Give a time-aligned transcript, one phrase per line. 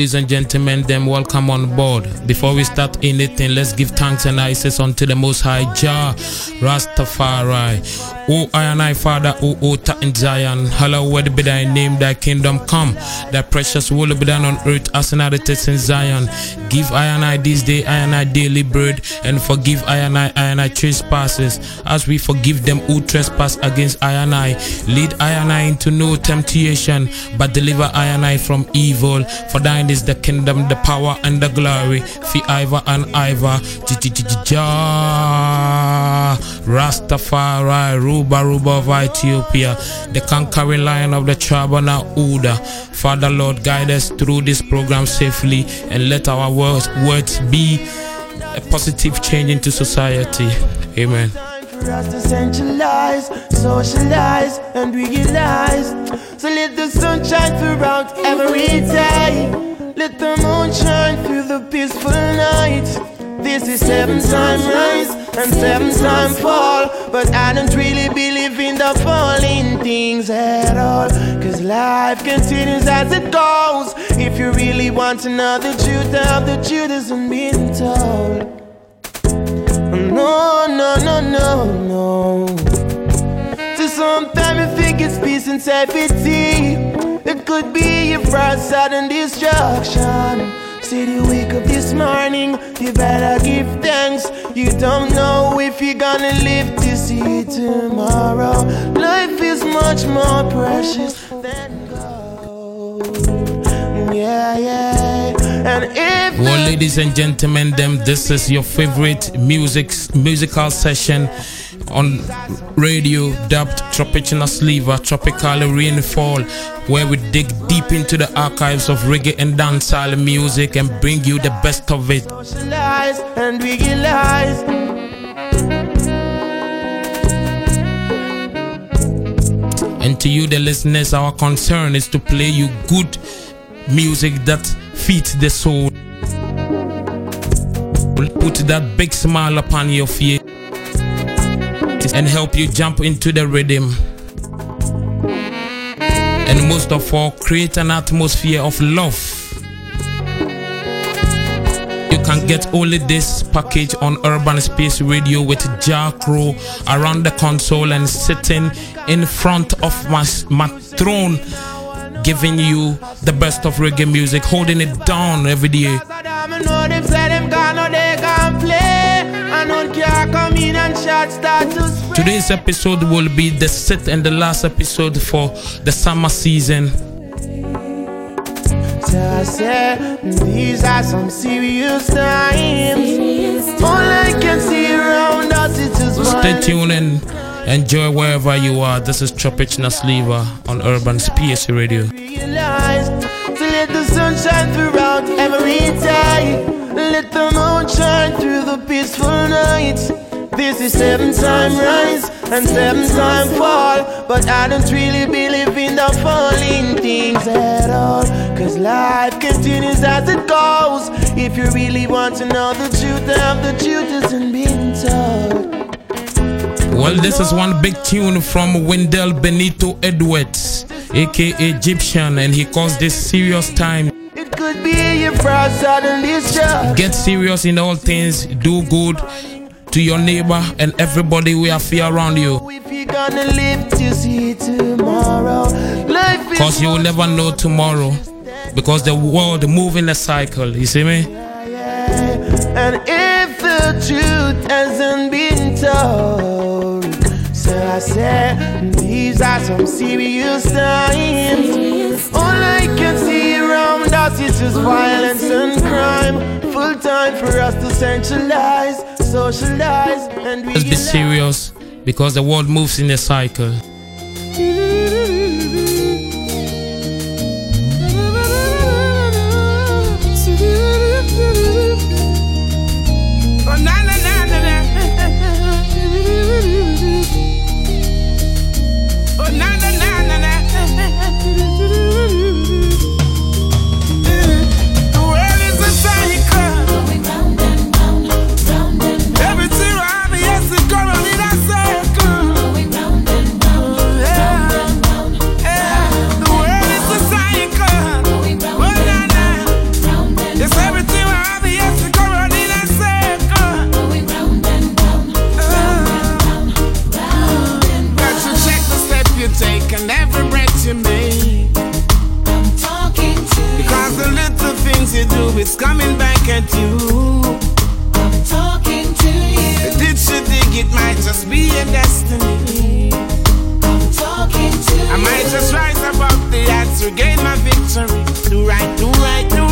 [0.00, 2.08] Ladies and gentlemen, then welcome on board.
[2.26, 6.14] Before we start anything, let's give thanks and praises unto the Most High Jah,
[6.62, 8.19] Rastafari.
[8.32, 12.60] O I and I, Father, O O in Zion, hallowed be thy name, thy kingdom
[12.60, 12.94] come,
[13.32, 16.28] thy precious will be done on earth as in it is in Zion.
[16.68, 20.16] Give I and I this day, I and I daily bread, and forgive I and
[20.16, 24.52] I, I and I trespasses, as we forgive them who trespass against I and I.
[24.86, 29.24] Lead I and I into no temptation, but deliver I and I from evil.
[29.50, 31.98] For thine is the kingdom, the power, and the glory.
[31.98, 33.58] Fi Iva and Iva,
[36.10, 39.76] Jah, Rastafari, Ruba Ruba of Ethiopia,
[40.12, 42.56] the conquering lion of the tribe of Judah.
[43.02, 47.86] Father Lord, guide us through this program safely and let our words, words be
[48.56, 50.50] a positive change into society.
[50.98, 51.28] Amen.
[51.28, 55.90] For us to centralize, socialize, and realize.
[56.42, 59.48] So let the sun shine throughout every day.
[59.96, 63.09] Let the moon shine through the peaceful night.
[63.50, 66.86] This is seven time rise and seven time fall.
[67.10, 71.10] But I don't really believe in the falling things at all.
[71.42, 73.92] Cause life continues as it goes.
[74.16, 78.46] If you really want to know the truth of the truth isn't being told.
[80.14, 82.46] No, no, no, no, no.
[83.76, 86.76] So sometimes you think it's peace and safety.
[87.28, 90.69] It could be your first sudden destruction.
[90.90, 94.26] See you wake up this morning, you better give thanks.
[94.56, 98.62] You don't know if you're gonna live to see tomorrow.
[98.98, 103.06] Life is much more precious than gold.
[104.12, 105.36] Yeah, yeah.
[105.64, 111.28] And if Well, ladies and gentlemen, them this is your favorite music musical session
[111.90, 112.20] on
[112.76, 116.42] radio dubbed Tropical Sliver, Tropical Rainfall,
[116.88, 121.38] where we dig deep into the archives of reggae and dancehall music and bring you
[121.38, 122.24] the best of it.
[123.36, 123.60] and.
[130.02, 133.18] And to you, the listeners, our concern is to play you good
[133.90, 135.90] music that feeds the soul.
[138.16, 140.39] We'll put that big smile upon your face
[142.20, 143.94] and help you jump into the rhythm.
[146.50, 149.16] And most of all, create an atmosphere of love.
[152.12, 156.58] You can get only this package on Urban Space Radio with JahKrow
[156.94, 158.70] around the console and sitting
[159.08, 161.40] in front of my, my throne,
[162.22, 165.98] giving you the best of reggae music, holding it down every day.
[169.52, 171.99] I don't care, come in and start to.
[172.20, 175.48] Today's episode will be the sixth and the last episode for
[175.84, 176.92] the summer season.
[180.44, 183.64] These are some serious times.
[186.28, 187.22] Stay tuned and
[187.66, 189.00] enjoy wherever you are.
[189.00, 192.02] This is Tropical Sliver on Urban Space Radio.
[192.02, 196.66] let the sun shine throughout every day.
[196.92, 200.29] Let the moon shine through the peaceful nights.
[200.56, 204.26] This is seven time rise and seven time fall.
[204.26, 208.24] But I don't really believe in the falling things at all.
[208.56, 211.08] Cause life continues as it goes.
[211.38, 215.70] If you really want to know the truth of the truth isn't being told.
[216.94, 222.98] Well, this is one big tune from Wendell Benito Edwards, aka Egyptian, and he calls
[222.98, 224.08] this serious time.
[224.34, 226.96] It could be your first sudden discharge.
[226.96, 229.16] Get serious in all things, do good
[229.92, 232.60] to your neighbor and everybody we have here around you.
[232.70, 235.64] If you're gonna live to see tomorrow,
[236.06, 238.12] life is Cause you will never know tomorrow.
[238.74, 241.26] Because the world move in a cycle, you see me?
[242.76, 247.04] And if the truth hasn't been told,
[247.54, 252.30] so I said, these are some serious signs.
[252.32, 256.60] All I can see around us is just violence and crime.
[256.72, 259.02] Full time for us to centralize,
[259.32, 261.72] Let's be serious
[262.04, 263.72] because the world moves in a cycle.
[316.62, 319.98] I talking to you.
[319.98, 323.10] Did you think it might just be a destiny?
[325.12, 328.24] I might just rise above the odds, regain my victory.
[328.50, 329.69] Do right, do right, do right.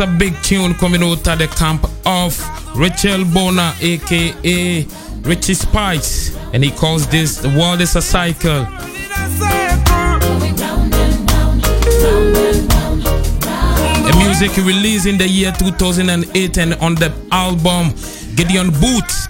[0.00, 2.34] a big tune coming out of the camp of
[2.74, 4.86] Richell Bonner, aka
[5.22, 8.64] Richie Spice, and he calls this The World is a Cycle.
[14.04, 17.92] The music released in the year 2008 and on the album
[18.36, 19.29] Gideon Boots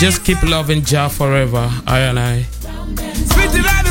[0.00, 3.89] Just keep loving Jah forever, I and I.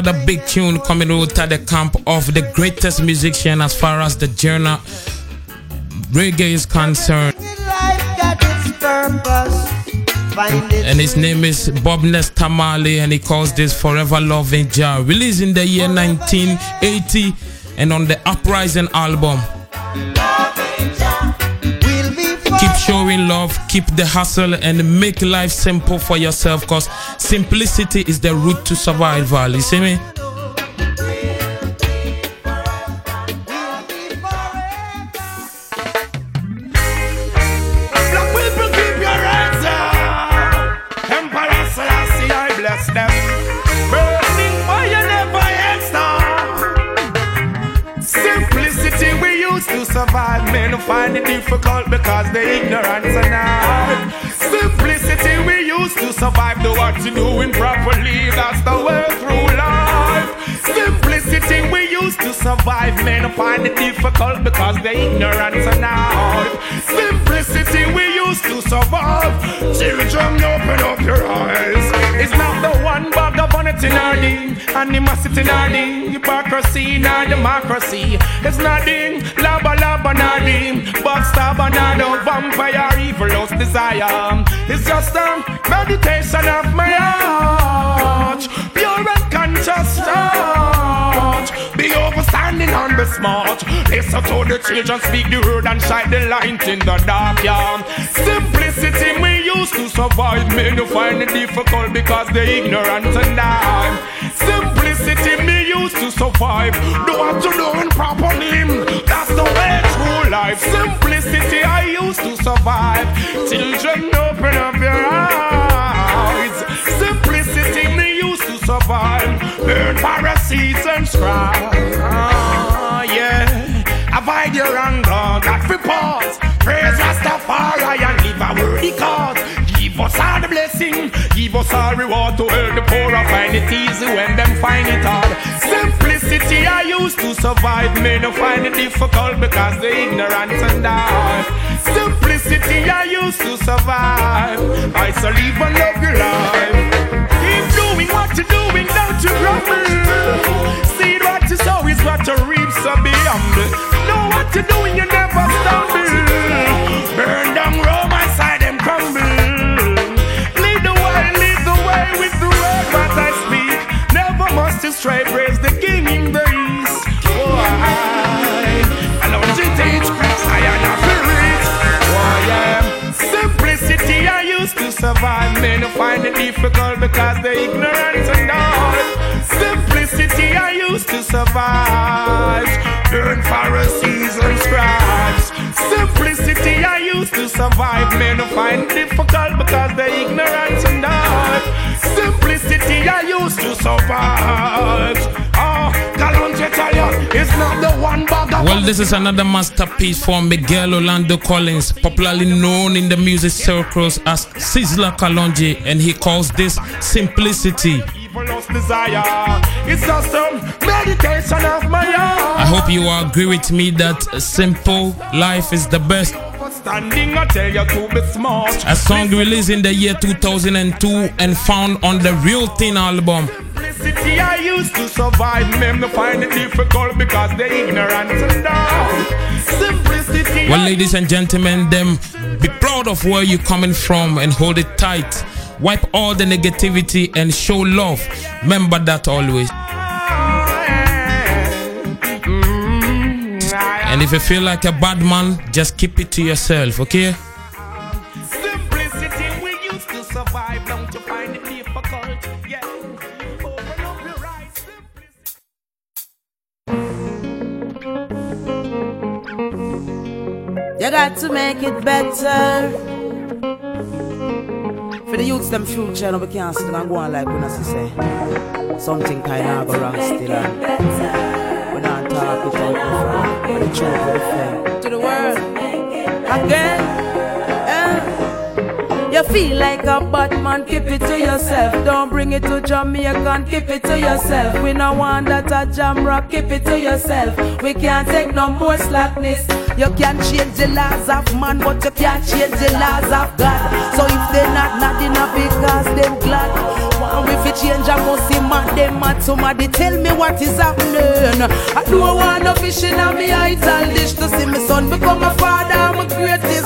[0.00, 4.16] another big tune coming out at the camp of the greatest musician as far as
[4.16, 4.80] the genre
[6.12, 7.36] reggae is concerned.
[10.86, 15.02] And his name is Bob Nesta Marley, and he calls this Forever Loving Jah.
[15.04, 17.34] Released in the year 1980
[17.76, 19.38] and on the Uprising album.
[22.90, 28.34] Showing love, keep the hustle, and make life simple for yourself because simplicity is the
[28.34, 29.48] route to survival.
[29.54, 30.19] You see me?
[64.60, 66.58] Difficult because they ignorant now.
[66.84, 69.32] Simplicity we used to survive.
[69.78, 71.90] Children, open up your eyes.
[72.20, 78.18] It's not the one bag of vanity nor the animosity nor the hypocrisy nor democracy.
[78.42, 84.44] It's not the lava lava nor the backstabber nor the vampire evil host desire.
[84.68, 88.42] It's just a meditation of my heart.
[88.74, 90.59] Pure and conscious thought.
[92.68, 93.64] And be smart.
[93.88, 97.42] Listen to the children speak the word and shine the light in the dark.
[97.42, 97.82] Yeah.
[98.10, 100.46] Simplicity we used to survive.
[100.54, 103.98] Men who find it difficult because they ignorant and die.
[104.34, 106.74] Simplicity me used to survive.
[107.06, 109.02] Do what you doing properly.
[109.06, 110.60] That's the way through life.
[110.60, 113.06] Simplicity I used to survive.
[113.48, 116.56] Children, open up your eyes.
[116.98, 119.40] Simplicity me used to survive.
[119.58, 122.09] Burn Pharisees and scribes.
[124.50, 126.40] Avoid your anger, God for.
[126.58, 129.38] Praise Rastafari and live a worthy cause.
[129.78, 133.54] Give us all the blessing, give us all reward to help the poor and find
[133.54, 135.30] it easy when them find it hard.
[135.62, 141.44] Simplicity I used to survive, may not find it difficult because they ignorant and die.
[141.94, 144.58] Simplicity I used to survive,
[144.96, 146.90] I shall live and love your life.
[147.38, 149.86] Keep doing what you're doing, don't you grumble.
[150.98, 153.89] See what you sow is what you reap, so be humble.
[154.08, 156.08] Know what you're doing, you never stumble.
[157.16, 159.20] Burn down Rome and side them crumble.
[160.62, 163.80] Lead the way, lead the way with the word what I speak.
[164.14, 167.04] Never must you stray, praise the King in the east.
[167.26, 168.80] Oh, I,
[169.22, 170.08] and don't you teach
[170.56, 171.62] I am not spirit.
[172.18, 173.12] Oh, yeah.
[173.12, 175.60] Simplicity I used to survive.
[175.60, 178.94] Men find it difficult because they're ignorant and all.
[179.44, 182.66] Simplicity I used to survive.
[183.12, 185.46] Burn Pharisees and scribes.
[185.88, 188.18] Simplicity I used to survive.
[188.18, 191.06] Men find difficult because they ignorant and.
[192.00, 195.16] Simplicity I used to survive.
[195.54, 200.48] Oh, Galante tell you, it's not the one bag Well, this is another masterpiece from
[200.48, 206.50] Miguel Orlando Collins, popularly known in the music circles as Sizzla Kalonji, and he calls
[206.50, 208.02] this simplicity.
[208.30, 209.22] Evil lost desire.
[209.86, 210.52] It's just a
[210.86, 212.06] meditation of my.
[212.06, 216.34] I hope you agree with me that simple life is the best.
[216.70, 218.84] Standing, I tell you to be smart.
[218.86, 221.08] A song released in the year 2002
[221.40, 223.48] and found on the Real Thing album.
[223.48, 225.68] Simplicity I used to survive.
[225.80, 229.26] Men to find it difficult because they ignorant and dumb.
[229.60, 230.68] Simplicity.
[230.70, 232.18] Well, ladies and gentlemen, them
[232.60, 235.44] be proud of where you're coming from and hold it tight.
[235.80, 238.20] Wipe all the negativity and show love.
[238.62, 239.70] Remember that always.
[244.10, 247.34] And if you feel like a bad man, just keep it to yourself, okay?
[248.44, 250.84] Simplicity we used to survive.
[250.86, 252.46] Don't you find it difficult?
[252.68, 252.84] Yeah.
[253.64, 254.74] Open up your eyes.
[254.74, 255.56] Simplicity.
[261.02, 263.09] You got to make it better.
[265.30, 267.84] For the youths them future, no, we can't sit and go on like not see
[267.84, 268.98] say.
[268.98, 270.50] Something kind of wrong still.
[270.50, 273.62] And we not talk it out front.
[273.62, 275.02] But the truth.
[275.02, 275.56] To the world.
[276.56, 277.00] Again.
[277.86, 279.30] Eh.
[279.32, 282.04] You feel like a bad man, keep it to yourself.
[282.04, 284.82] Don't bring it to Jamaican, keep it to yourself.
[284.82, 287.56] We no want that a jam rock, keep it to yourself.
[287.82, 289.64] We can't take no more slackness.
[290.00, 294.16] You can change the laws of man, but you can't change the laws of God.
[294.16, 297.00] So if they not not enough because them glad.
[297.20, 300.78] Want we fi change I must see man them mad Somebody tell me what is
[300.78, 301.60] happening
[301.94, 305.42] I don't want no fish in a me idle dish To see my son become
[305.42, 306.79] a father My greatest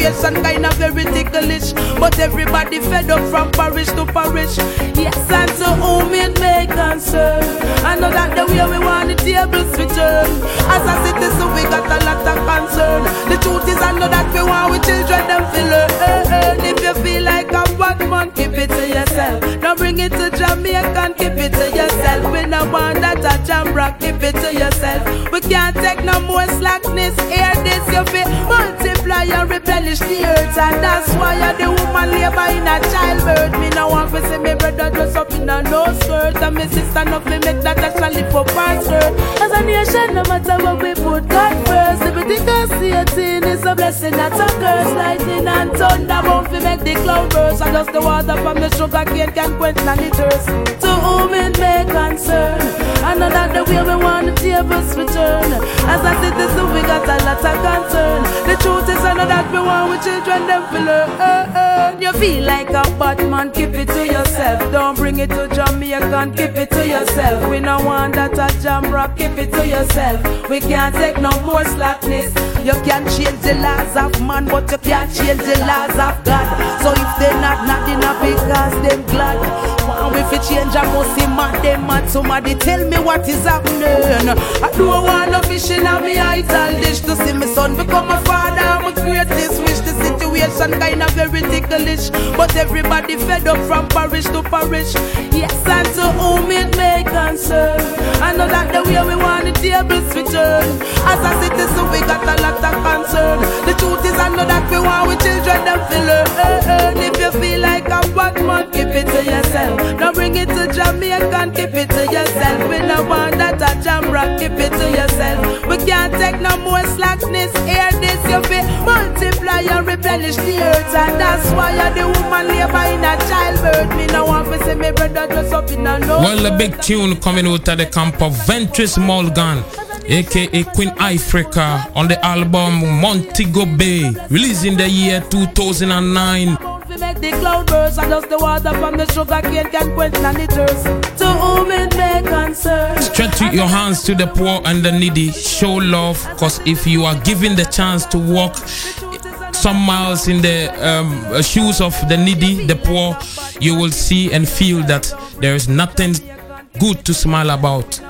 [0.00, 1.74] The situation kind of very ticklish.
[2.00, 4.56] But everybody fed up from parish to parish
[4.96, 7.44] Yes and to whom it may concern
[7.84, 10.30] I know that the way we want the tables to turn
[10.72, 13.02] As a citizen we got a lot of concern.
[13.28, 16.94] The truth is I know that we want we children them feel learn If you
[17.04, 19.40] feel like a bad man keep it to yourself.
[19.62, 22.30] Don't bring it to Jamaican keep it to yourself.
[22.30, 25.32] We no want that a jam rock keep it to yourself.
[25.32, 27.16] We can't take no more slackness.
[27.32, 30.58] Hear this you feel multiply and replenish the earth.
[30.58, 33.58] And that's why you're the woman labor in a childbirth.
[33.58, 36.36] Me no want to see me brother dress up in a no skirt.
[36.36, 39.12] And me sister no fi make that actually her skirt.
[39.40, 42.02] As a nation no matter what we put God first.
[42.02, 44.92] If we think I see a thing is a blessing not a curse.
[45.00, 49.04] Lightning and thunder won't fi make the cloud burst just the water from the sugar
[49.04, 50.46] cane can quench the thirst.
[50.82, 52.60] To whom it may concern
[53.02, 55.50] I know that the way we want the tables to turn.
[55.88, 58.22] As a citizen we got a lot of concern.
[58.46, 62.02] The truth is I know that we want we children them feel learn.
[62.02, 64.60] You feel like a bad man keep it to yourself.
[64.72, 67.48] Don't bring it to Jamaican keep it to yourself.
[67.50, 70.48] We no want that a jam rock keep it to yourself.
[70.48, 72.34] We can't take no more slackness.
[72.64, 76.46] You can't change the laws of man but you can't change the laws of God.
[76.82, 79.38] So if they not not enough because them glad.
[79.88, 82.08] Want we fi change I must see mad them mad.
[82.08, 83.82] Somebody tell me what is happening.
[83.82, 88.10] I don't want no fish in a me idle dish To see my son become
[88.10, 88.19] a
[90.60, 92.10] situation kind of very ticklish.
[92.36, 94.94] But everybody fed up from parish to parish
[95.32, 97.80] Yes and to whom it may concern.
[98.20, 100.68] I know that the way we want the tables to turn.
[101.08, 103.40] As a citizen we got a lot of concern.
[103.66, 106.96] The truth is I know that we want we children them feel learn.
[106.98, 109.80] If you feel like a bad man keep it to yourself.
[109.98, 112.68] Don't bring it to Jamaican keep it to yourself.
[112.68, 115.66] We no want that a jam rock keep it to yourself.
[115.66, 120.94] We can't take no more slackness Hear this you feel multiply and replenish the earth
[120.94, 124.74] And that's why you're the woman labor in a childbirth Me no want to see
[124.74, 128.20] me brother dress up in a Well, a big tune coming out of the camp
[128.22, 129.62] of Ventrice Morgan,
[130.06, 136.56] aka Queen Ifrica, on the album Montego Bay, released in the year 2009.
[136.98, 140.34] Make the cloud burst and just the water from the sugar cane can quench none
[140.34, 144.90] the thirst To whom it may concern Stretch your hands to the poor and the
[144.90, 145.30] needy.
[145.30, 148.56] Show love, cause if you are given the chance to walk
[149.52, 153.16] some miles in the um, shoes of the needy, the poor,
[153.60, 156.14] you will see and feel that there is nothing
[156.78, 158.00] good to smile about.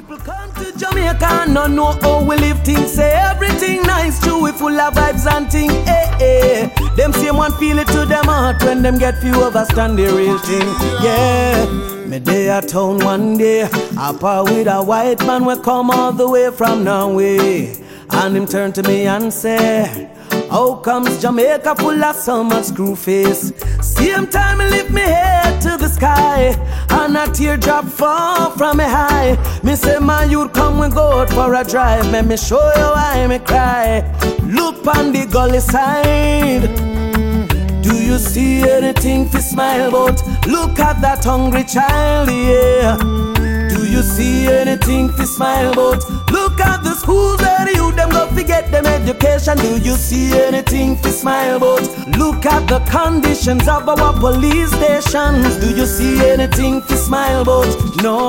[0.00, 2.92] People come to Jamaica and not know how we live things.
[2.94, 5.70] Say everything nice, true, we full of vibes and thing.
[5.70, 6.94] Eh, eh.
[6.96, 10.38] Them same one feel it to them heart when them get few understand the real
[10.38, 10.68] thing.
[11.04, 12.06] Yeah.
[12.06, 13.62] Me day at town one day,
[13.98, 17.76] up with a white man we come all the way from Norway,
[18.10, 20.10] and him turn to me and say.
[20.50, 23.52] How comes Jamaica full of much screw face?
[23.80, 26.56] Same time me lift me head to the sky
[26.90, 31.54] And a teardrop fall from me high Me say my youth come we go for
[31.54, 34.00] a drive Let me show you why me cry
[34.42, 36.90] Look on the gully side
[37.82, 40.20] do you see anything to smile about?
[40.46, 42.98] Look at that hungry child, yeah.
[43.74, 46.04] Do you see anything to smile about?
[46.30, 49.56] Look at the schools that youth them go to get them education.
[49.58, 51.82] Do you see anything to smile about?
[52.16, 55.56] Look at the conditions of our police stations.
[55.56, 58.02] Do you see anything to smile about?
[58.02, 58.24] No.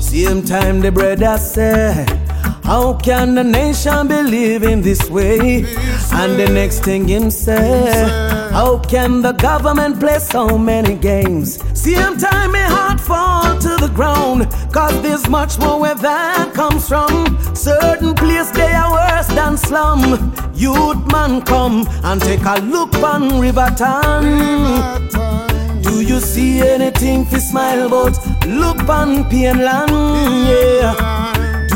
[0.00, 2.25] Same time the brother said.
[2.66, 5.64] How can the nation be living this way?
[6.12, 7.92] And the next thing him say,
[8.50, 11.62] How can the government play so many games?
[11.80, 16.88] Same time my heart fall to the ground, cause there's much more where that comes
[16.88, 17.38] from.
[17.54, 20.34] Certain place they are worse than slum.
[20.52, 24.24] Youth man come and take a look on Riverton.
[25.82, 28.18] Do you see anything to smile about?
[28.44, 29.92] Look on Pienland,
[30.48, 31.15] yeah.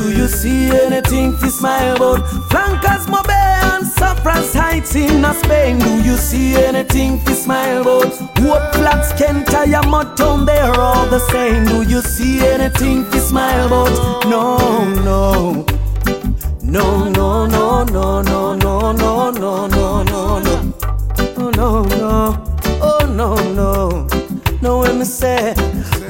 [0.00, 2.26] Do you see anything to smile about?
[2.50, 5.78] Flankers, Mobe and Saffron's Heights in Spain.
[5.78, 8.14] Do you see anything to smile about?
[8.38, 11.66] Hope Flats, Kent, Mudtown, they're all the same.
[11.66, 14.24] Do you see anything to smile about?
[14.24, 15.66] No, no.
[16.62, 20.74] No, no, no, no, no, no, no, no, no, no, no.
[21.36, 22.44] Oh, no, no.
[22.80, 24.08] Oh, no, no.
[24.62, 25.54] No, when me say,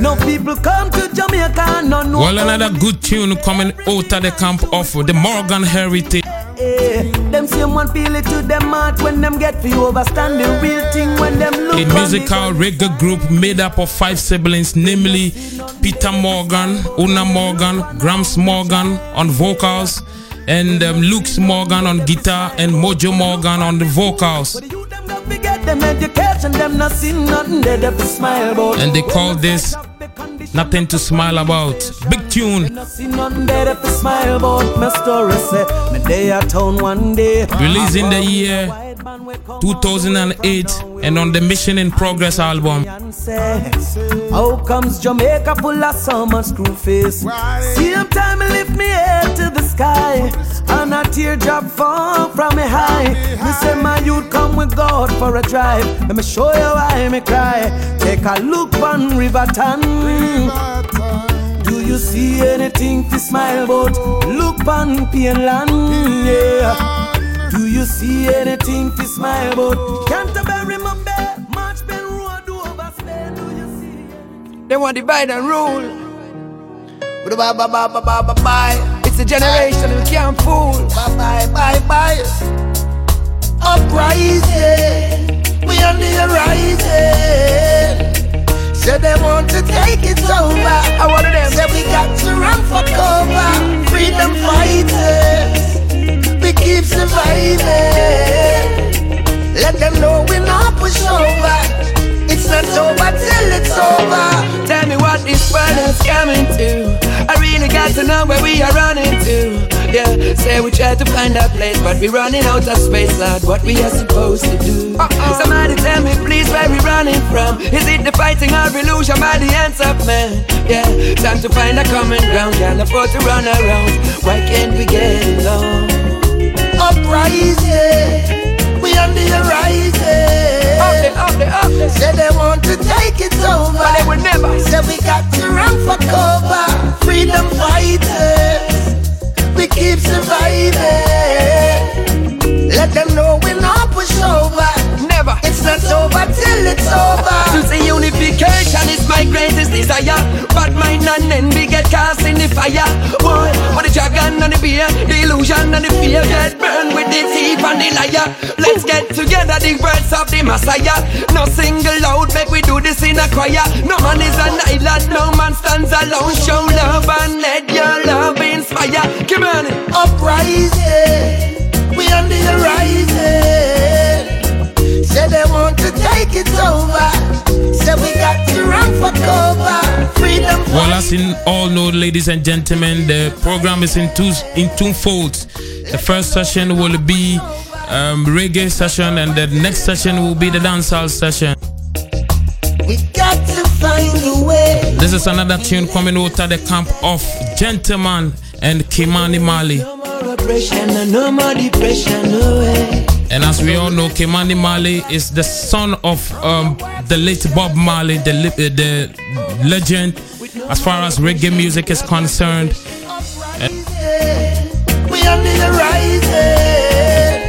[0.00, 2.18] no people come to Jamaica, no, no.
[2.18, 6.24] Well, another good tune coming out of the camp of the Morgan Heritage.
[6.58, 10.46] Eh, them same one feel it to them heart when them get for overstand the
[10.62, 15.32] real thing when them look A musical reggae group made up of five siblings, namely
[15.80, 20.02] Peter Morgan, Una Morgan, Gramps Morgan on vocals,
[20.48, 24.52] and um, Luke Morgan on guitar, and Mojo Morgan on the vocals.
[24.54, 28.04] the youth them got to get them education, them not see nothing they have to
[28.04, 28.80] smile about.
[28.80, 29.74] And they call this
[30.54, 31.78] nothing to smile about.
[32.08, 32.62] Big tune.
[37.60, 38.66] Released in the year
[39.60, 42.84] 2008 and on the Mission in Progress album.
[44.30, 47.20] How comes Jamaica full of summer much screw face?
[47.20, 49.36] Same time lift me head
[49.80, 50.30] sky,
[50.76, 53.08] and a teardrop fall from me high.
[53.44, 55.86] Me say my youth come with God for a drive.
[56.06, 57.60] Let me show you why me cry.
[57.98, 59.80] Take a look on Riverton.
[61.64, 63.96] Do you see anything to smile about?
[64.26, 65.70] Look on Pienland,
[66.28, 66.76] yeah.
[67.50, 70.06] Do you see anything to smile about?
[70.08, 73.34] Canterbury, Mumbai, March Bend Road, Dover, Spain.
[73.34, 74.66] Do you see?
[74.68, 75.86] They want to divide and rule.
[77.24, 78.89] But bye bye bye bye bye bye
[79.20, 80.72] a generation we can't fool.
[80.96, 82.22] Bye bye bye bye.
[83.60, 85.28] Uprising,
[85.68, 86.84] we on the horizon.
[88.74, 90.78] Say they want to take it over.
[91.02, 91.52] I want them.
[91.52, 93.50] Say we got to run for cover.
[93.90, 95.76] Freedom fighters,
[96.42, 97.58] we keep surviving.
[99.54, 101.58] Let them know we're not push over.
[102.32, 104.66] It's not over till it's over.
[104.66, 107.09] Tell me what this world is coming to.
[107.30, 109.54] I really got to know where we are running to.
[109.94, 113.44] Yeah, say we try to find a place, but we're running out of space, Lord.
[113.44, 114.96] What we are supposed to do?
[114.98, 115.38] Uh-uh.
[115.38, 117.60] Somebody tell me, please, where we running from?
[117.60, 120.42] Is it the fighting or illusion by the hands of man?
[120.66, 120.82] Yeah,
[121.22, 122.54] time to find a common ground.
[122.54, 123.92] Can't afford to run around.
[124.26, 125.86] Why can't we get along?
[126.82, 128.26] Uprising,
[128.82, 130.49] we on the horizon.
[131.50, 134.58] Say they want to take it over, but they will never.
[134.60, 136.66] Say we got to run for cover.
[137.04, 138.94] Freedom fighters,
[139.56, 140.78] we keep surviving.
[142.68, 144.70] Let them know we're not push over.
[145.08, 145.49] Never.
[145.60, 147.36] It's not over till it's over.
[147.52, 150.16] To see unification is my greatest desire.
[150.56, 152.88] But my none envy get cast in the fire.
[153.20, 157.12] Boy, but the dragon and the beer, the illusion and the fear get burned with
[157.12, 158.32] the thief and the liar.
[158.56, 160.96] Let's get together the words of the Messiah.
[161.36, 163.60] No single out, make we do this in a choir.
[163.84, 166.40] No man is an island, no man stands alone.
[166.40, 169.04] Show love and let your love inspire.
[169.28, 173.99] Come on, uprising, we on the horizon.
[175.10, 177.08] Say they want to take it over.
[177.74, 180.08] Say we got to run for cover.
[180.18, 180.60] Freedom.
[180.72, 184.92] Well, as in all know, ladies and gentlemen, the program is in two in two
[184.92, 185.46] folds.
[185.90, 187.38] The first session will be
[187.88, 191.54] um, reggae session, and the next session will be the dancehall session.
[192.86, 194.94] We got to find a way.
[194.98, 197.20] This is another tune coming out of the camp of
[197.56, 199.78] Gentleman and Ky-Mani Marley.
[199.78, 203.06] No more oppression, no more depression, no way.
[203.32, 207.76] And as we all know, Ky-Mani Marley is the son of um, the late Bob
[207.76, 209.14] Marley, the, uh, the
[209.64, 210.20] legend
[210.68, 212.72] as far as reggae music is concerned.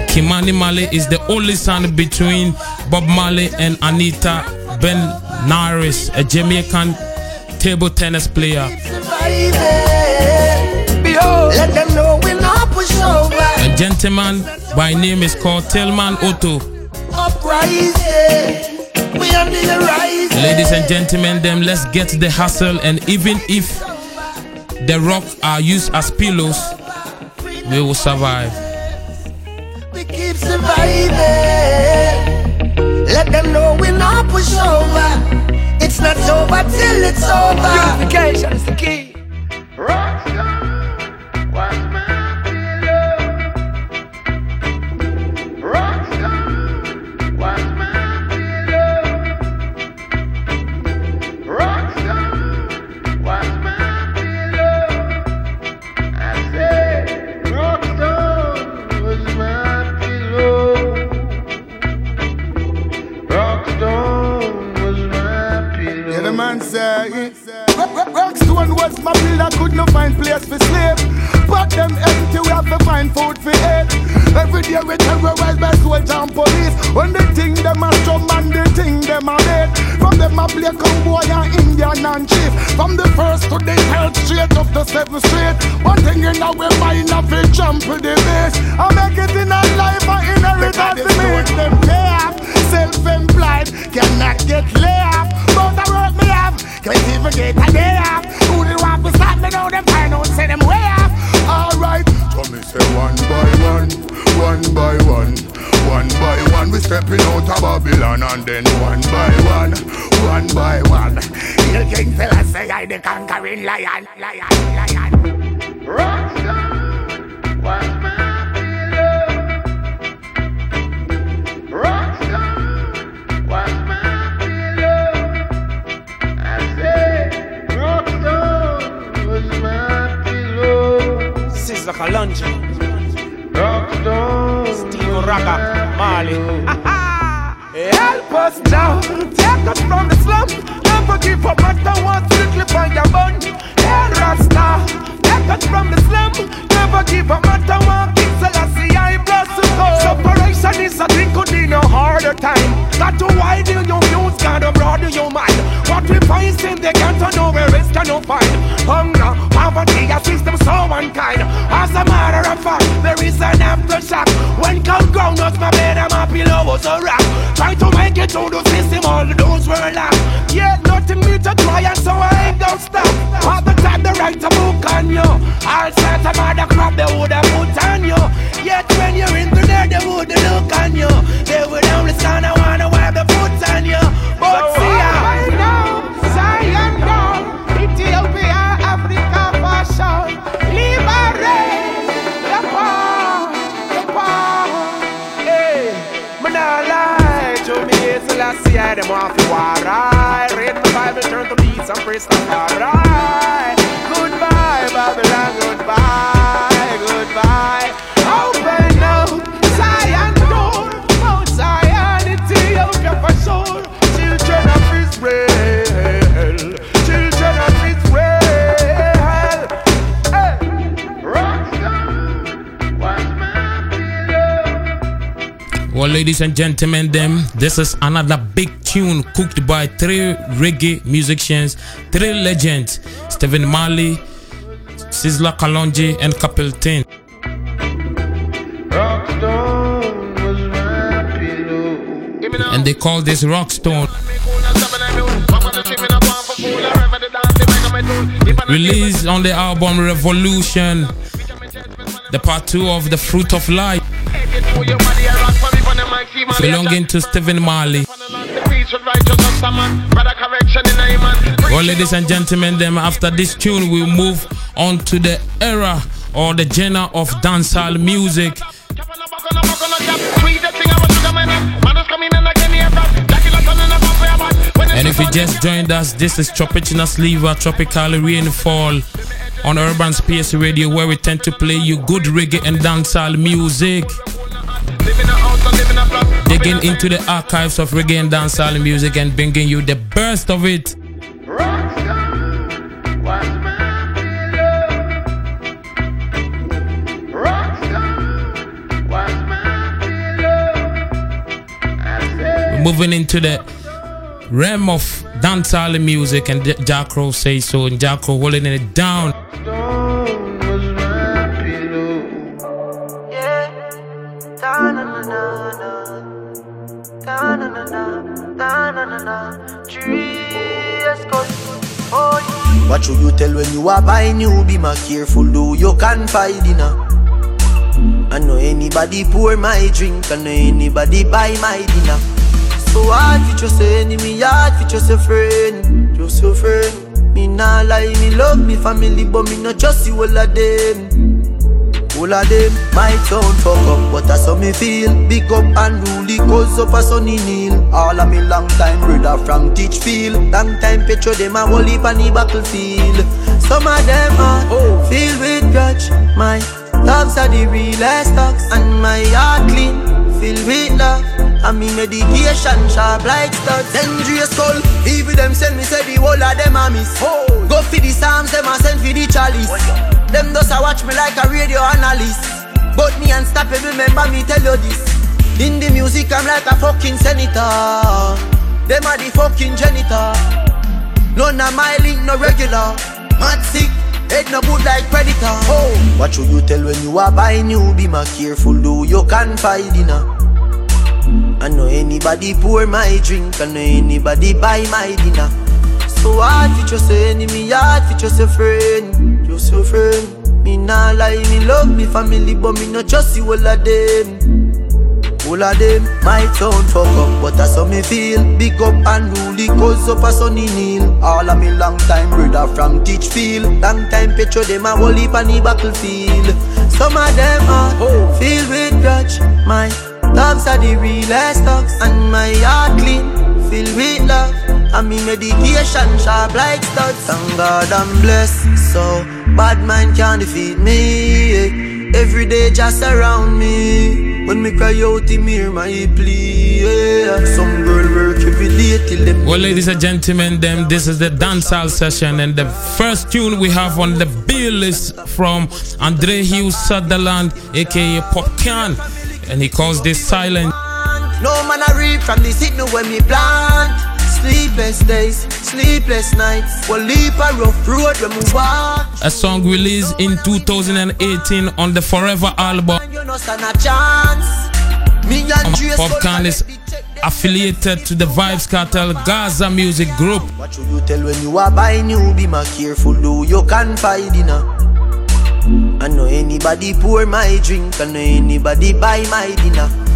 [0.08, 2.52] Ky-Mani Marley is the only son between
[2.91, 4.44] Bob Marley and Anita
[4.82, 4.98] Ben
[5.50, 6.94] Naris, a Jamaican
[7.60, 8.67] table tennis player.
[11.58, 13.36] Let them know we're not push over.
[13.36, 13.50] A
[13.82, 14.44] gentleman
[14.76, 16.58] by name is called Tilmann Otto.
[17.13, 18.78] Uprising.
[19.20, 20.44] We on the horizon.
[20.44, 23.80] Ladies and gentlemen, them let's get the hustle and even if
[24.86, 26.60] the rocks are used as pillows,
[27.72, 28.54] we will survive.
[29.94, 31.17] We keep surviving.
[33.06, 35.10] Let them know we're not push over.
[35.84, 37.98] It's not over till it's over.
[37.98, 39.11] Unification is the key.
[147.07, 149.87] Give up after one King Selassie, I bless you go.
[150.01, 152.71] Separation is a thing could be no harder time.
[152.97, 155.57] Got to widen your views, gotta broaden your mind.
[155.89, 158.51] What we find in the ghetto, nowhere else can you find.
[158.85, 161.41] Hunger, poverty, a system so unkind.
[161.69, 164.27] As a matter of fact, there is an aftershock.
[164.61, 167.21] When come ground, us my bed and my pillow was a rock.
[167.55, 170.53] Try to make it through the system, all those were locked.
[170.53, 173.31] Yet nothing me to try, and so I ain't gonna stop.
[174.21, 175.29] All the time they write a book on you.
[175.65, 178.21] All sorts of other crap they would have put on you.
[178.63, 181.10] Yet when you're in there, they would look on you.
[181.45, 184.03] They would only stand and wanna wipe the foot on you.
[184.39, 185.12] But see ya.
[186.34, 187.41] Zion down,
[187.81, 188.62] Ethiopia,
[188.93, 190.38] Africa fashion.
[190.69, 192.05] Liberate
[192.51, 193.49] the poor,
[193.89, 194.77] the poor.
[195.45, 195.91] Hey,
[196.43, 196.60] man, I
[196.91, 199.81] lie to me, it's last year, them off the war.
[199.86, 201.55] I read my Bible, turn to
[202.03, 203.11] praise the Alright,
[226.12, 231.78] ladies and gentlemen, them this is another big tune cooked by three reggae musicians,
[232.12, 234.17] three legends: Stephen Marley,
[235.10, 237.06] Sizzla Kalonji, and Capleton.
[242.74, 244.10] And they call this Rockstone.
[248.67, 251.08] Released on the album Revelation,
[252.32, 254.02] the part two of The Fruit of Life,
[256.59, 258.05] belonging to Stephen Marley.
[261.69, 266.01] Well, ladies and gentlemen, then after this tune, we'll move on to the era
[266.33, 268.59] or the genre of dancehall music.
[274.93, 279.01] And if you just joined us, this is Tropicina Sliver Tropical Rainfall
[279.63, 284.05] on Urban Space Radio, where we tend to play you good reggae and dancehall music.
[286.51, 290.65] Digging into the archives of reggae and dancehall music and bringing you the best of
[290.65, 290.97] it.
[302.83, 303.63] Moving into the
[304.51, 305.01] realm of
[305.39, 309.33] dancehall music, and J- JahKrow says so, and JahKrow holding it down.
[322.87, 326.67] What should you tell when you are buying new be my careful do you confide
[326.67, 326.79] in.
[328.31, 332.19] I know anybody pour my drink, I know anybody buy my dinner.
[332.91, 337.33] So hard for just a enemy, hard for just a friend, just a friend.
[337.33, 341.31] Me nah lie, me love me family, but me not just see all of them.
[342.21, 345.10] All of them might sound fuck up, but that's how me feel.
[345.27, 347.73] Big up and rule, cause up a sunny kneel.
[347.91, 350.51] All of me long time brother from Teachfield.
[350.51, 353.25] Long time petro them a whole heap on the battlefield.
[353.63, 355.01] Some of them are oh.
[355.10, 356.12] filled with grudge.
[356.38, 356.60] My
[357.10, 359.97] dogs are the realest dogs, and my heart clean,
[360.39, 361.25] filled with love.
[361.65, 366.34] And me medication sharp like studs Dangerous skull Even them send me say the whole
[366.34, 367.67] of them a miss oh.
[367.69, 371.13] Go for the psalms them a send for the chalice Them does a watch me
[371.15, 372.41] like a radio analyst.
[372.96, 375.00] But me unstoppable, remember me tell you this.
[375.60, 378.39] In the music, I'm like a fucking senator.
[378.88, 380.34] Them are the fucking janitor.
[381.36, 382.96] None of my link no regular.
[383.39, 383.89] Mad sick,
[384.32, 385.56] head no good like predator.
[385.67, 387.94] Oh, what should you tell when you are buying new?
[387.96, 390.24] Be more careful, do you confide in her.
[391.62, 395.50] I know anybody pour my drink, I know anybody buy my dinner.
[396.08, 400.63] So hard for just enemy, hard for just a friend, a friend.
[400.63, 404.71] Me nah lie, me love me family, but me not just see all of them.
[405.47, 408.41] All of them might sound fuck up, but that's how me feel.
[408.58, 411.12] Big up and rule, cause up a sunny kneel.
[411.24, 413.82] All of me long time brother from Teachfield.
[413.82, 416.56] Long time petro them a whole heap on the battlefield.
[416.91, 417.91] Some of them are
[418.38, 419.39] filled with grudge.
[419.67, 419.89] My
[420.34, 423.26] dogs are the realest dogs, and my heart clean,
[423.69, 424.70] filled with love.
[424.93, 427.17] And me medication sharp like studs.
[427.25, 429.23] Thank God I'm blessed, so
[429.56, 432.12] bad mind can't defeat me.
[432.13, 434.45] Every day just around me.
[434.45, 436.82] When me cry out, him hear my plea.
[436.82, 437.45] Yeah.
[437.56, 439.45] Some girl work every day till them.
[439.45, 442.65] Well, ladies and gentlemen, them this is the dancehall session, and the
[442.97, 445.69] first tune we have on the bill is from
[446.01, 448.97] Andre Hughes Sutherland, aka Popcaan,
[449.49, 450.73] and he calls this silent.
[451.41, 454.11] No man I reap from the signal when me plant.
[454.41, 456.89] Sleepless days, sleepless nights.
[456.89, 459.08] Well, leap a rough road when we walk.
[459.23, 462.99] A song released in 2018 on the Forever album.
[463.12, 463.62] You know stand.
[465.30, 466.63] Me and Dre Popcaan is
[467.23, 470.41] affiliated to the Vybz Kartel Gaza Music Group.
[470.58, 472.34] What should you tell when you are buying new?
[472.34, 474.63] Be more careful, do you confide in her.
[476.01, 480.11] I know anybody pour my drink, I know anybody buy my dinner.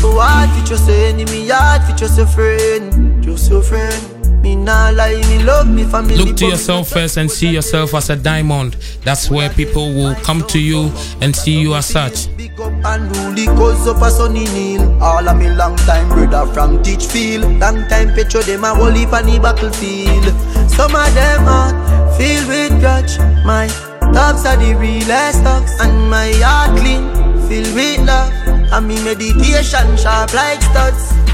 [0.00, 4.42] So hard for just a enemy, hard for just a friend, just a friend.
[4.42, 6.16] Me nah lie, me love me family.
[6.16, 8.78] Look to yourself first and see yourself as a diamond.
[9.04, 12.28] That's where people will come to you and see you as such.
[12.58, 15.02] And rule cause up a sunny kneel.
[15.02, 17.60] All of me long time brother from Teachfield.
[17.60, 20.24] Long time petro them a whole heap on the battlefield.
[20.70, 23.18] Some of them are filled with grudge.
[23.44, 23.66] My
[24.14, 27.04] dogs are the realest dogs, and my heart clean,
[27.48, 28.59] filled with love.
[28.72, 31.29] And me meditation sharp like studs.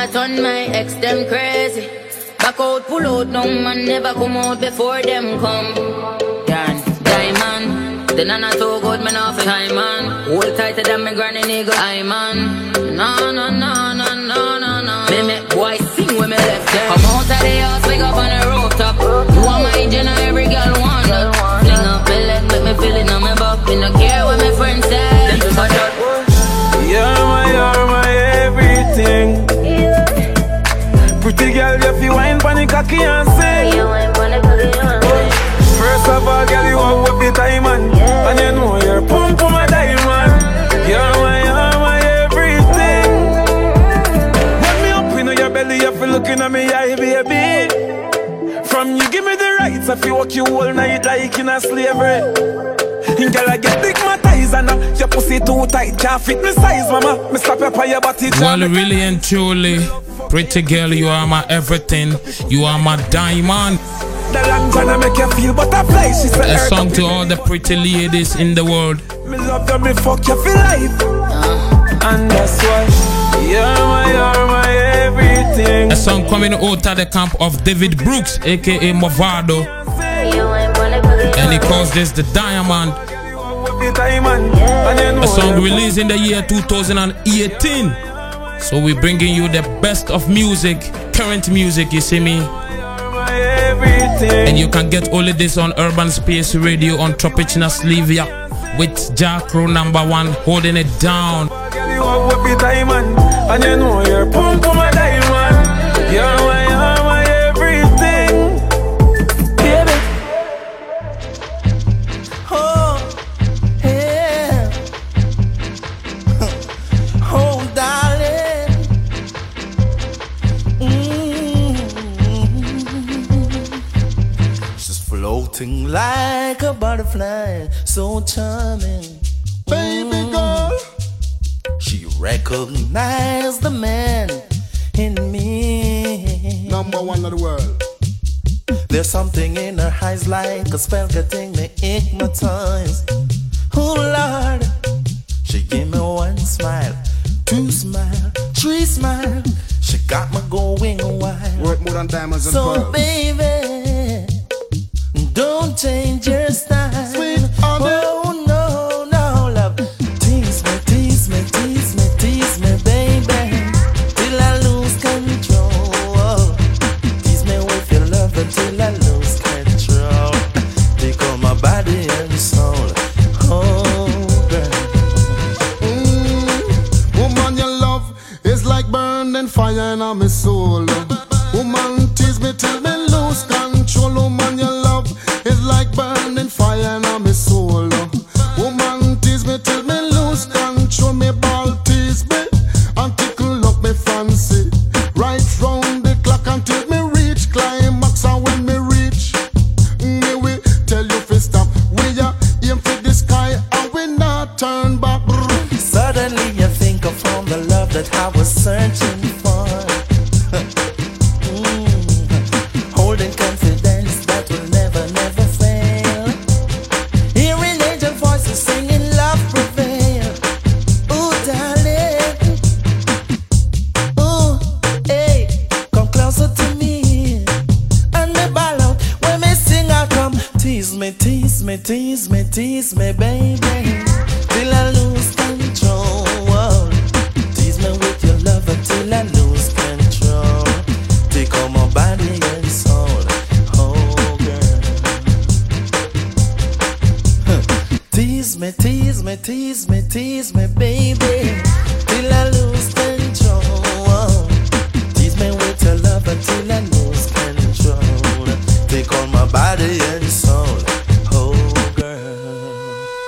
[0.00, 1.84] My turn my ex them crazy.
[2.38, 5.74] Back out, pull out, no man never come out before them come.
[6.46, 6.74] Dan,
[7.04, 10.02] diamond, the nana too good, me not fi time man.
[10.28, 12.36] Hold tighter than me granny nigga, I man.
[12.96, 14.96] No, no, no, no, no, no, no.
[15.10, 16.88] Me make boy sing when me left them.
[16.92, 18.96] Come out of the house, wake up on the rooftop.
[19.34, 20.89] You want my and every girl want
[33.06, 35.20] pon the cocky and sing.
[35.78, 39.54] First of all, girl, you have what the diamond, and you know you're pump pum
[39.54, 40.32] a diamond.
[40.88, 43.08] You're my, you're my everything.
[44.62, 47.74] When me up in your belly, you feel looking at me eye, baby.
[48.52, 51.60] if you give me the rights, I feel walk you all night like in a
[51.60, 52.20] slavery.
[53.20, 57.30] Girl, I get stigmatized and uh, your pussy too tight, can't fit me size, mama.
[57.32, 59.78] Me slap up on your body, Well, really and truly,
[60.30, 62.14] pretty girl, you are my everything.
[62.48, 63.78] You are my diamond.
[64.32, 66.12] The long gonna make you feel butterfly.
[66.12, 68.98] She said, A song to all the pretty ladies in the world.
[69.26, 71.02] Me love you, me fuck you for life.
[72.02, 72.86] And that's why
[73.42, 74.70] you're my, you're my
[75.04, 75.92] everything.
[75.92, 79.66] A song coming out of the camp of David Brooks, aka Mavado.
[81.36, 82.92] And he calls this the Diamond.
[83.80, 84.54] The diamond.
[84.54, 88.09] And you know A song released in the year 2018.
[88.60, 90.80] So we're bringing you the best of music,
[91.12, 92.38] current music, you see me?
[94.22, 98.26] And you can get all of this on Urban Space Radio on Tropicina Slivia
[98.78, 101.48] with JahKrow number one holding it down.
[125.90, 129.04] Like a butterfly, so charming.
[129.66, 130.78] Baby girl.
[131.80, 134.30] She recognized the man
[134.98, 136.68] in me.
[136.68, 137.82] Number one of the world.
[138.88, 143.10] There's something in her eyes like a spell getting me hypnotized.
[143.76, 144.64] Oh Lord,
[145.44, 146.96] she give me one smile,
[147.46, 149.42] two smile, three smile.
[149.80, 151.60] She got me going wild.
[151.60, 152.92] Worth more than diamonds and So pearls.
[152.92, 153.69] baby,
[155.32, 157.09] don't change your style.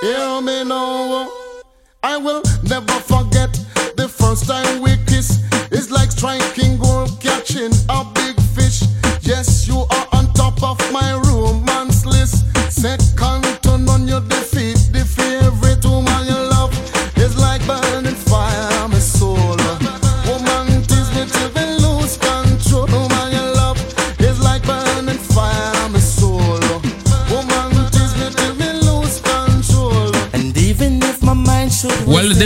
[0.03, 1.31] Hear me now.
[2.03, 3.53] I will never forget
[3.95, 5.41] the first time we kiss.
[5.71, 6.52] It's like striking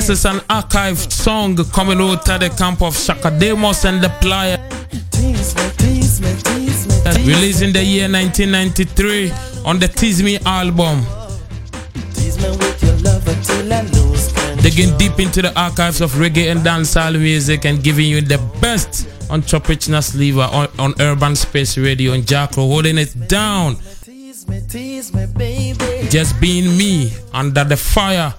[0.07, 4.07] this is an archived song coming out of the camp of Chaka Demus and the
[5.11, 6.21] tease
[7.27, 9.31] Released in the year 1993
[9.65, 11.01] on the Tease Me album.
[14.61, 19.09] Digging deep into the archives of reggae and dancehall music and giving you the best
[19.29, 23.75] on Tropichna Sliver on, on Urban Space Radio and JahKrow holding it down.
[26.09, 28.33] Just being me under the fire.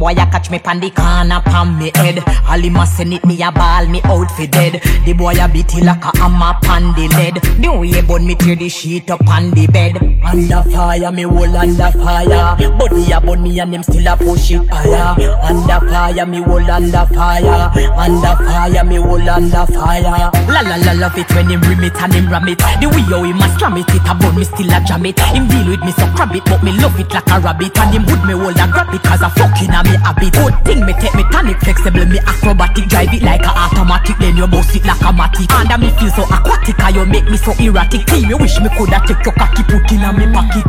[0.00, 2.18] Boy a catch me pan the corner pan me head.
[2.48, 4.80] All him a send it me a ball me out fi dead.
[5.04, 7.36] The boy a beat it like a hammer pan the lead.
[7.60, 10.00] The way burn me tear the sheet up on the bed.
[10.24, 12.56] Under fire me whole under fire.
[12.78, 15.12] Body a burn me and them still a push it higher.
[15.44, 17.70] Under fire me whole under fire.
[17.94, 20.30] Under fire me whole under fire.
[20.48, 22.58] La la la love it when him rim it and him ram it.
[22.80, 25.20] The way how him a slam it, it a burn me still a jam it.
[25.20, 27.76] Him deal with me so crab it, but me love it like a rabbit.
[27.76, 30.32] And him would me hold a grab it cause a fucking a me habit.
[30.32, 32.88] Good thing me take me tonic flexible, me acrobatic.
[32.88, 35.50] Drive it like a automatic, then you bounce it like a matic.
[35.50, 38.06] And me feel so aquatic, and you make me so erratic.
[38.06, 40.66] Team, you wish me coulda take your cocky put in a me pocket.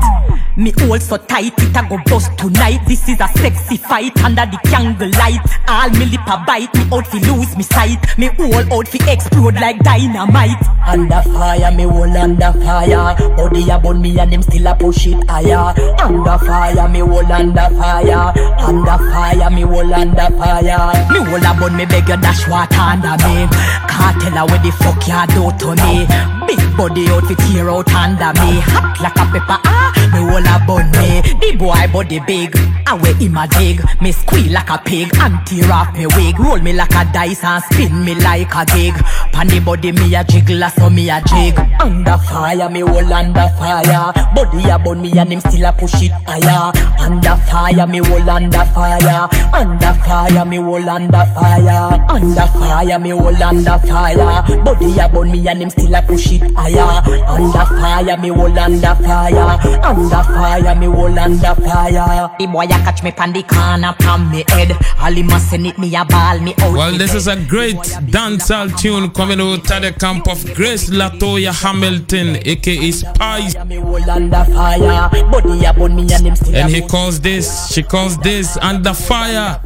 [0.58, 2.82] Me hold so tight, it a go bust tonight.
[2.86, 5.40] This is a sexy fight under the candle light.
[5.68, 8.00] All me lip a bite, me out fi lose me sight.
[8.18, 10.62] Me whole out fi explode like dynamite.
[10.86, 13.16] Under fire, me hold under fire.
[13.38, 15.74] Body a burn me and them still a push it higher.
[16.02, 18.34] Under fire, me hold under fire.
[18.60, 19.11] Under fire,
[19.52, 21.12] me hold under fire.
[21.12, 23.48] Me hold a burn, me beg you dash water under me.
[23.88, 26.41] Can't tell her where the fuck you do to me.
[26.52, 28.60] Big body out fi tear out under me.
[28.60, 29.96] Hot like a pepper, ah.
[30.12, 31.22] Me hold a bun me.
[31.40, 32.52] The boy body big,
[32.86, 33.80] I wear him a dig.
[34.02, 36.38] Me squeal like a pig and tear off me wig.
[36.38, 38.96] Roll me like a dice and spin me like a gig.
[39.32, 41.58] Pan the body me a jiggle, so me a jig.
[41.80, 44.12] Under fire, me hold under fire.
[44.36, 46.74] Body a bun me and him still a push it higher.
[47.00, 49.30] Under fire, me hold under fire.
[49.54, 52.06] Under fire, me hold under fire.
[52.10, 54.64] Under fire, me hold under fire.
[54.66, 57.02] Body a bun me and him still a push it higher.
[57.28, 59.60] Under fire, me hold under fire.
[59.84, 62.30] Under fire, me hold under fire.
[62.40, 64.72] The boy a catch me pan the corner pan me head.
[65.00, 66.74] All him a send it me a ball me out.
[66.74, 71.54] Well, this is a great dancehall tune coming out of the camp of Grace Latoya
[71.54, 73.56] Hamilton, aka Spice.
[73.66, 75.10] Me hold under fire.
[75.32, 78.94] Body a bun me and him still And he calls this, she calls this under
[78.94, 79.62] fire.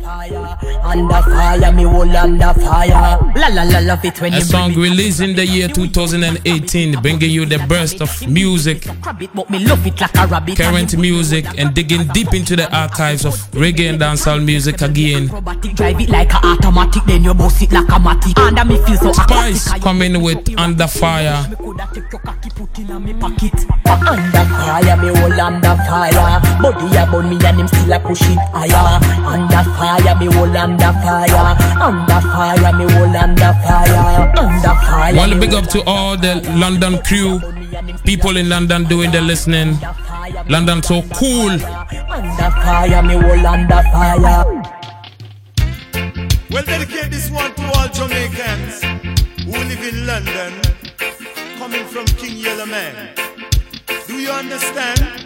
[0.83, 3.19] Under fire, me hold under fire.
[3.35, 5.67] La la la love it when A you song bring me released in the year
[6.65, 8.81] 2018, bringing you the best of music,
[10.55, 15.27] current music, and digging deep into the archives of reggae and dancehall music again.
[19.13, 21.45] Spice coming with Under Fire.
[23.85, 26.39] Under fire, me hold under fire.
[26.61, 28.99] Body a me and him still a push it higher.
[29.25, 31.55] Under fire, me hold under fire.
[31.81, 34.33] Under fire, me hold under fire.
[34.37, 35.35] Under fire.
[35.35, 37.39] To big up to all the London crew,
[38.05, 39.77] people in London doing the listening.
[40.47, 41.57] London so cool.
[46.49, 48.83] Well, dedicate this one to all Jamaicans
[49.43, 50.61] who live in London,
[51.57, 53.09] coming from King Yellowman.
[54.07, 55.24] Do you understand?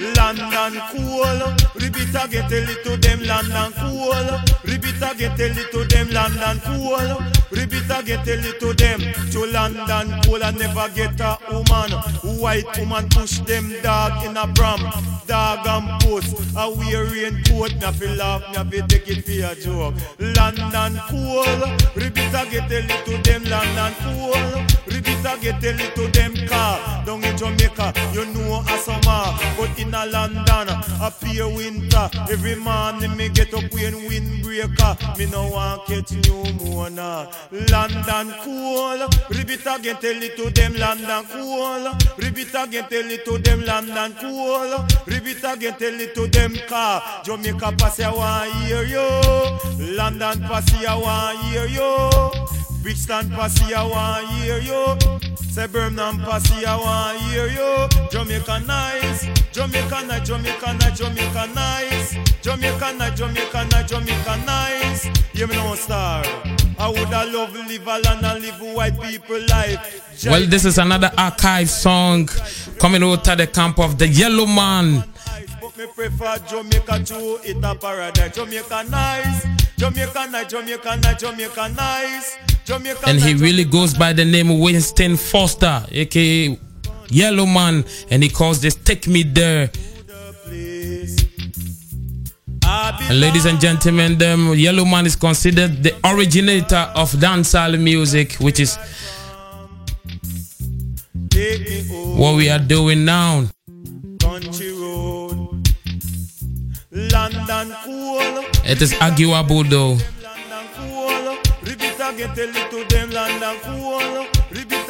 [0.00, 1.40] London cool,
[1.74, 6.58] repeat again, tell it to them London cool, repeat again, tell it to them London
[6.64, 7.20] cool,
[7.50, 10.42] repeat again, tell it to them to London cool.
[10.42, 11.92] And never get a woman,
[12.40, 14.80] white woman push them dog in a pram,
[15.26, 19.54] dog and post, a wear raincoat, me fi laugh, me fi take it for a
[19.54, 19.94] joke.
[20.18, 21.44] London cool,
[21.94, 27.04] repeat again, tell it to them London cool, repeat again, tell it to them car,
[27.04, 30.68] down in Jamaica, you know a summer, but in a London,
[31.00, 32.10] a pure winter.
[32.30, 35.18] Every morning me get up when windbreaker.
[35.18, 37.28] Me no want catch pneumonia.
[37.50, 41.92] London cool, repeat again, tell it to them London cool.
[42.18, 44.86] Repeat again, tell it to them London cool.
[45.06, 47.02] Repeat again, tell it to them car.
[47.24, 49.96] Jamaica pass I want hear you.
[49.96, 52.50] London pass I want hear you.
[52.82, 55.29] Brixton Passy, I want hear you.
[55.50, 58.08] Say Birmingham Passy, I want hear you.
[58.08, 62.14] Jamaica nice, Jamaica nice, Jamaica nice, Jamaica nice.
[62.40, 65.08] Jamaica nice, Jamaica nice, Jamaica nice.
[65.34, 66.22] You me know star.
[66.78, 70.24] I woulda love live a land and live white people life.
[70.24, 72.28] Well, this is another archive song
[72.78, 75.02] coming out of the camp of the Yellowman.
[75.80, 78.34] Me prefer Jamaica to it a paradise.
[78.36, 79.46] Jamaica nice,
[79.78, 82.36] Jamaica nice, Jamaica nice, Jamaica nice.
[82.66, 86.58] Jamaica And he really goes by the name Winston Foster, aka
[87.08, 89.70] Yellowman, and he calls this Take Me There.
[92.62, 98.76] And ladies and gentlemen, them Yellowman is considered the originator of dancehall music, which is
[102.18, 103.46] what we are doing now.
[107.32, 109.98] London cool, It is arguable though.
[110.22, 111.36] London cool.
[112.34, 114.26] Tell it to them London cool.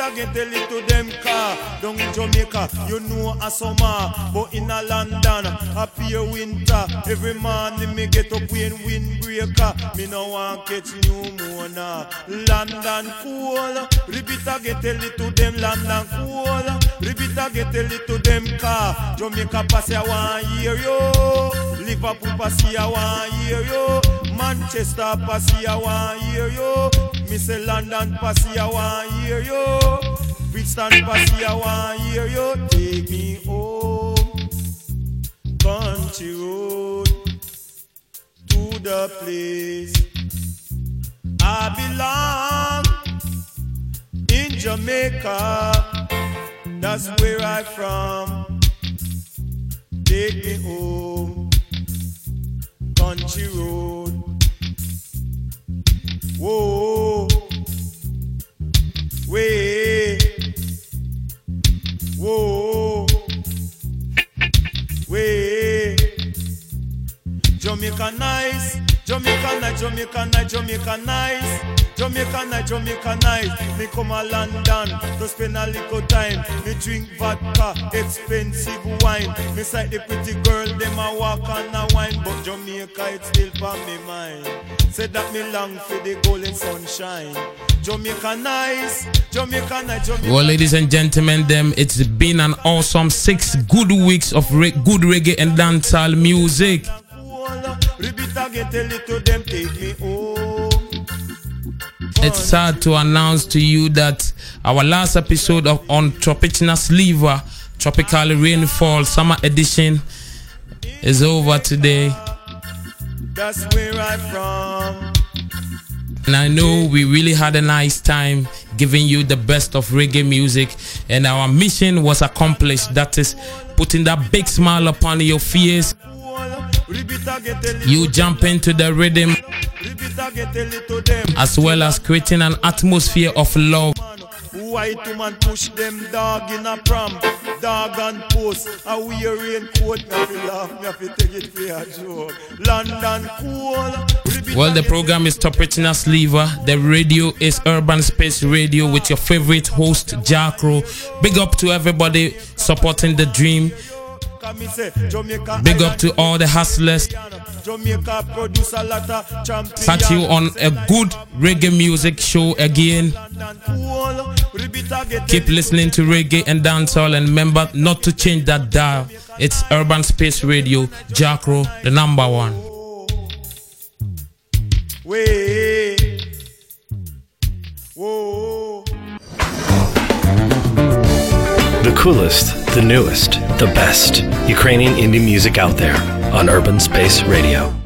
[0.00, 1.56] Get tell it to them car.
[1.82, 4.12] Down in Jamaica, you know a summer.
[4.34, 5.46] But in a London,
[5.76, 6.86] a pure winter.
[7.06, 9.96] Every morning me get up when windbreaker.
[9.96, 12.08] Me no want catch pneumonia.
[12.26, 13.74] London cool.
[14.08, 16.66] Ribita get tell it to them London cool.
[17.00, 19.16] Ribita get tell it to them car.
[19.16, 21.84] Jamaica pass I want hear you.
[21.84, 24.36] Liverpool pass I want hear you.
[24.36, 27.19] Manchester pass I want hear you.
[27.30, 29.64] Me say London pass I want hear you.
[30.50, 32.68] Brixton pass I want hear you.
[32.70, 34.16] Take me home,
[35.60, 37.06] country road
[38.48, 39.92] to the place
[41.40, 42.84] I belong
[44.28, 46.08] in Jamaica.
[46.80, 48.58] That's where I from.
[50.04, 51.50] Take me home,
[52.96, 54.29] country road.
[56.40, 57.28] Whoa,
[59.28, 60.16] way,
[62.16, 63.06] whoa,
[65.06, 65.96] way.
[67.58, 68.78] Jamaica nice,
[69.10, 71.60] Jamaica nice, Jamaica nice, Jamaica nice.
[71.96, 73.76] Jamaica nice, Jamaica nice.
[73.76, 74.88] Me come a London
[75.18, 76.44] to spend a little time.
[76.64, 79.34] Me drink vodka, expensive wine.
[79.56, 82.22] Me sight the pretty girl, them a walk and a wine.
[82.24, 84.48] But Jamaica, it's still for me mind.
[84.92, 87.34] Say that me long for the golden sunshine.
[87.82, 93.56] Jamaica nice, Jamaica nice, Jamaica Well, ladies and gentlemen, them it's been an awesome six
[93.56, 96.86] good weeks of re- good reggae and dancehall music.
[98.52, 100.70] Get it to them, take me home.
[102.16, 104.32] It's sad to announce to you that
[104.64, 107.40] our last episode of on Tropicana Sliver,
[107.78, 110.02] Tropical Rainfall Summer Edition,
[111.00, 112.12] is over today.
[113.34, 115.12] That's where I'm from.
[116.26, 120.26] And I know we really had a nice time giving you the best of reggae
[120.26, 120.74] music,
[121.08, 122.94] and our mission was accomplished.
[122.94, 123.36] That is
[123.76, 125.94] putting that big smile upon your face.
[127.86, 129.36] You jump into the rhythm
[131.36, 133.94] as well as creating an atmosphere of love.
[134.52, 137.16] White woman push them dog in a pram.
[137.60, 138.68] Dog and post.
[138.86, 139.98] A wear raincoat.
[140.08, 140.80] Me have laugh.
[140.80, 142.36] Me have take it for a joke.
[142.58, 144.56] London cool.
[144.56, 146.50] Well, the program is Top Topicina Sliver.
[146.66, 151.22] The radio is Urban Space Radio with your favorite host, JahKrow.
[151.22, 153.70] Big up to everybody supporting the dream.
[154.58, 157.08] Me say Jamaica Big up to all the hustlers.
[157.62, 159.84] Jamaica produce a lot of champions.
[159.84, 163.12] Catch you on a good reggae music show again.
[163.66, 164.34] Cool.
[164.54, 169.06] Ribita get Keep listening to reggae and dancehall and remember not to change that dial.
[169.38, 172.70] It's Urban Space Radio, JahKrow, the number one.
[175.10, 175.96] way.
[177.94, 178.29] Whoa.
[182.00, 185.98] Coolest, the newest, the best Ukrainian indie music out there
[186.32, 187.79] on Urban Space Radio.